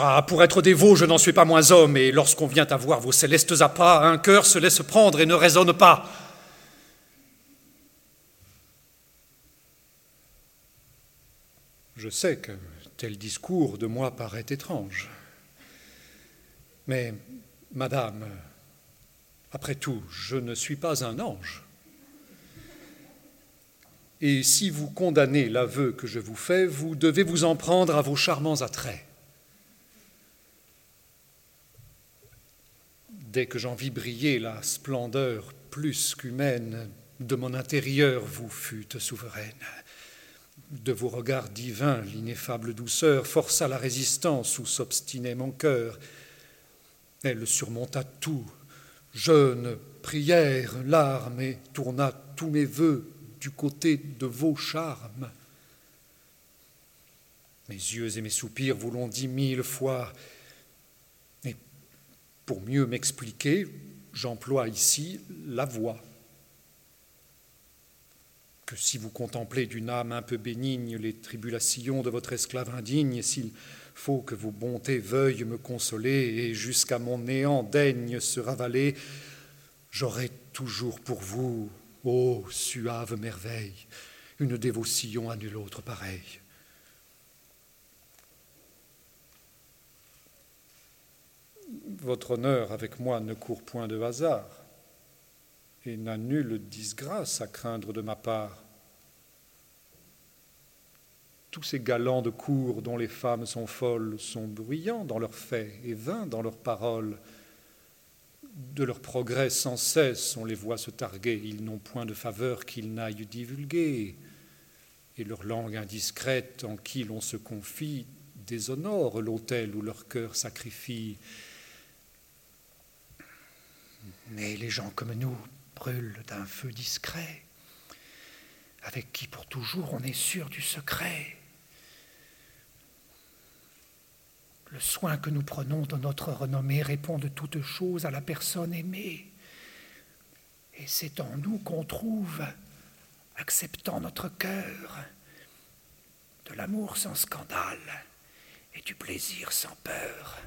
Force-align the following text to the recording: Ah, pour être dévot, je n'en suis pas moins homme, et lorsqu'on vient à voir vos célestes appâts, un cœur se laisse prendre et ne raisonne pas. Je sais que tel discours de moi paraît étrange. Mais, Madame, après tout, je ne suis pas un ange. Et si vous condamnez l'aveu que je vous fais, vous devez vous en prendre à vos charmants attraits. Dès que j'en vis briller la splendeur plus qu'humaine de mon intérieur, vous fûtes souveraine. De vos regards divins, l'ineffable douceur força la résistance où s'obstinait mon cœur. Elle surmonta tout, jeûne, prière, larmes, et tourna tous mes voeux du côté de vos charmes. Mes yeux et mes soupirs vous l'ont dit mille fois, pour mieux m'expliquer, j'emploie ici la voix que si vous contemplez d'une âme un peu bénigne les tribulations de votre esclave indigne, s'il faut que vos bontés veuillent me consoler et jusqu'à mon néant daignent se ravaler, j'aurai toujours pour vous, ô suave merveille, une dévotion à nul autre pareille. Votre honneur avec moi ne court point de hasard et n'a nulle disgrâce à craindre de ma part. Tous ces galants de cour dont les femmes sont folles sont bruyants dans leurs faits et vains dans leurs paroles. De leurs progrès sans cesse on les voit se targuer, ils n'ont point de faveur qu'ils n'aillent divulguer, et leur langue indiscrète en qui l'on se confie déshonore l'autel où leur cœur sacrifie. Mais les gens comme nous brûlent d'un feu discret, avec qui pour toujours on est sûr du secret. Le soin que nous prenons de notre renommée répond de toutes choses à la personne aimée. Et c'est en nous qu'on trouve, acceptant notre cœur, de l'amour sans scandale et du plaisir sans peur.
Ah, 0.00 0.22
pour 0.22 0.44
être 0.44 0.62
dévot, 0.62 0.94
je 0.94 1.04
n'en 1.04 1.18
suis 1.18 1.32
pas 1.32 1.44
moins 1.44 1.72
homme, 1.72 1.96
et 1.96 2.12
lorsqu'on 2.12 2.46
vient 2.46 2.66
à 2.66 2.76
voir 2.76 3.00
vos 3.00 3.10
célestes 3.10 3.60
appâts, 3.62 4.06
un 4.08 4.16
cœur 4.16 4.46
se 4.46 4.56
laisse 4.56 4.80
prendre 4.80 5.18
et 5.18 5.26
ne 5.26 5.34
raisonne 5.34 5.72
pas. 5.72 6.08
Je 11.96 12.08
sais 12.08 12.36
que 12.36 12.52
tel 12.96 13.18
discours 13.18 13.76
de 13.76 13.88
moi 13.88 14.14
paraît 14.14 14.46
étrange. 14.48 15.10
Mais, 16.86 17.12
Madame, 17.74 18.24
après 19.50 19.74
tout, 19.74 20.04
je 20.08 20.36
ne 20.36 20.54
suis 20.54 20.76
pas 20.76 21.04
un 21.04 21.18
ange. 21.18 21.64
Et 24.20 24.44
si 24.44 24.70
vous 24.70 24.90
condamnez 24.90 25.48
l'aveu 25.48 25.90
que 25.90 26.06
je 26.06 26.20
vous 26.20 26.36
fais, 26.36 26.66
vous 26.66 26.94
devez 26.94 27.24
vous 27.24 27.42
en 27.42 27.56
prendre 27.56 27.96
à 27.96 28.02
vos 28.02 28.14
charmants 28.14 28.62
attraits. 28.62 29.07
Dès 33.32 33.44
que 33.44 33.58
j'en 33.58 33.74
vis 33.74 33.90
briller 33.90 34.38
la 34.38 34.62
splendeur 34.62 35.52
plus 35.70 36.14
qu'humaine 36.14 36.88
de 37.20 37.36
mon 37.36 37.52
intérieur, 37.52 38.24
vous 38.24 38.48
fûtes 38.48 38.98
souveraine. 38.98 39.52
De 40.70 40.92
vos 40.92 41.10
regards 41.10 41.50
divins, 41.50 42.00
l'ineffable 42.00 42.72
douceur 42.72 43.26
força 43.26 43.68
la 43.68 43.76
résistance 43.76 44.58
où 44.58 44.64
s'obstinait 44.64 45.34
mon 45.34 45.50
cœur. 45.50 45.98
Elle 47.22 47.46
surmonta 47.46 48.02
tout, 48.02 48.46
jeûne, 49.12 49.76
prière, 50.00 50.74
larmes, 50.86 51.42
et 51.42 51.58
tourna 51.74 52.12
tous 52.34 52.48
mes 52.48 52.64
voeux 52.64 53.12
du 53.42 53.50
côté 53.50 53.98
de 53.98 54.26
vos 54.26 54.56
charmes. 54.56 55.30
Mes 57.68 57.74
yeux 57.74 58.16
et 58.16 58.22
mes 58.22 58.30
soupirs 58.30 58.76
vous 58.76 58.90
l'ont 58.90 59.08
dit 59.08 59.28
mille 59.28 59.62
fois, 59.62 60.14
pour 62.48 62.62
mieux 62.62 62.86
m'expliquer, 62.86 63.66
j'emploie 64.14 64.68
ici 64.68 65.20
la 65.48 65.66
voix 65.66 66.02
que 68.64 68.74
si 68.74 68.96
vous 68.96 69.10
contemplez 69.10 69.66
d'une 69.66 69.90
âme 69.90 70.12
un 70.12 70.22
peu 70.22 70.38
bénigne 70.38 70.96
les 70.96 71.12
tribulations 71.12 72.00
de 72.00 72.08
votre 72.08 72.32
esclave 72.32 72.74
indigne, 72.74 73.20
s'il 73.20 73.50
faut 73.94 74.22
que 74.22 74.34
vos 74.34 74.50
bontés 74.50 74.96
veuillent 74.96 75.44
me 75.44 75.58
consoler 75.58 76.10
et 76.10 76.54
jusqu'à 76.54 76.98
mon 76.98 77.18
néant 77.18 77.62
daignent 77.62 78.18
se 78.18 78.40
ravaler, 78.40 78.94
j'aurai 79.90 80.30
toujours 80.54 81.00
pour 81.00 81.20
vous, 81.20 81.68
ô 82.02 82.46
suave 82.50 83.20
merveille, 83.20 83.86
une 84.38 84.56
dévotion 84.56 85.28
à 85.28 85.36
nul 85.36 85.58
autre 85.58 85.82
pareille. 85.82 86.40
Votre 92.02 92.32
honneur 92.32 92.70
avec 92.70 93.00
moi 93.00 93.18
ne 93.18 93.34
court 93.34 93.62
point 93.62 93.88
de 93.88 94.00
hasard 94.00 94.46
et 95.84 95.96
n'a 95.96 96.16
nulle 96.16 96.60
disgrâce 96.60 97.40
à 97.40 97.48
craindre 97.48 97.92
de 97.92 98.00
ma 98.00 98.14
part. 98.14 98.62
Tous 101.50 101.64
ces 101.64 101.80
galants 101.80 102.22
de 102.22 102.30
cour 102.30 102.82
dont 102.82 102.96
les 102.96 103.08
femmes 103.08 103.46
sont 103.46 103.66
folles 103.66 104.20
sont 104.20 104.46
bruyants 104.46 105.04
dans 105.04 105.18
leurs 105.18 105.34
faits 105.34 105.72
et 105.82 105.94
vains 105.94 106.26
dans 106.26 106.40
leurs 106.40 106.58
paroles. 106.58 107.18
De 108.74 108.84
leurs 108.84 109.00
progrès 109.00 109.50
sans 109.50 109.76
cesse 109.76 110.36
on 110.36 110.44
les 110.44 110.54
voit 110.54 110.78
se 110.78 110.92
targuer, 110.92 111.40
ils 111.42 111.64
n'ont 111.64 111.78
point 111.78 112.06
de 112.06 112.14
faveur 112.14 112.64
qu'ils 112.64 112.94
n'aillent 112.94 113.26
divulguer, 113.26 114.14
et 115.16 115.24
leur 115.24 115.42
langue 115.42 115.74
indiscrète 115.74 116.62
en 116.62 116.76
qui 116.76 117.02
l'on 117.02 117.20
se 117.20 117.36
confie 117.36 118.06
déshonore 118.46 119.20
l'autel 119.20 119.74
où 119.74 119.82
leur 119.82 120.06
cœur 120.06 120.36
sacrifie. 120.36 121.18
Mais 124.30 124.56
les 124.56 124.70
gens 124.70 124.90
comme 124.90 125.12
nous 125.12 125.36
brûlent 125.74 126.22
d'un 126.26 126.44
feu 126.44 126.70
discret, 126.72 127.42
avec 128.82 129.12
qui 129.12 129.26
pour 129.26 129.46
toujours 129.46 129.94
on 129.94 130.00
est 130.00 130.12
sûr 130.12 130.48
du 130.48 130.62
secret. 130.62 131.36
Le 134.70 134.80
soin 134.80 135.16
que 135.16 135.30
nous 135.30 135.42
prenons 135.42 135.82
de 135.82 135.96
notre 135.96 136.32
renommée 136.32 136.82
répond 136.82 137.18
de 137.18 137.28
toutes 137.28 137.62
choses 137.62 138.04
à 138.04 138.10
la 138.10 138.20
personne 138.20 138.74
aimée. 138.74 139.32
Et 140.74 140.86
c'est 140.86 141.20
en 141.20 141.36
nous 141.38 141.58
qu'on 141.58 141.84
trouve, 141.84 142.44
acceptant 143.36 144.00
notre 144.00 144.28
cœur, 144.28 144.98
de 146.46 146.54
l'amour 146.54 146.96
sans 146.96 147.14
scandale 147.14 148.04
et 148.74 148.82
du 148.82 148.94
plaisir 148.94 149.52
sans 149.52 149.74
peur. 149.82 150.38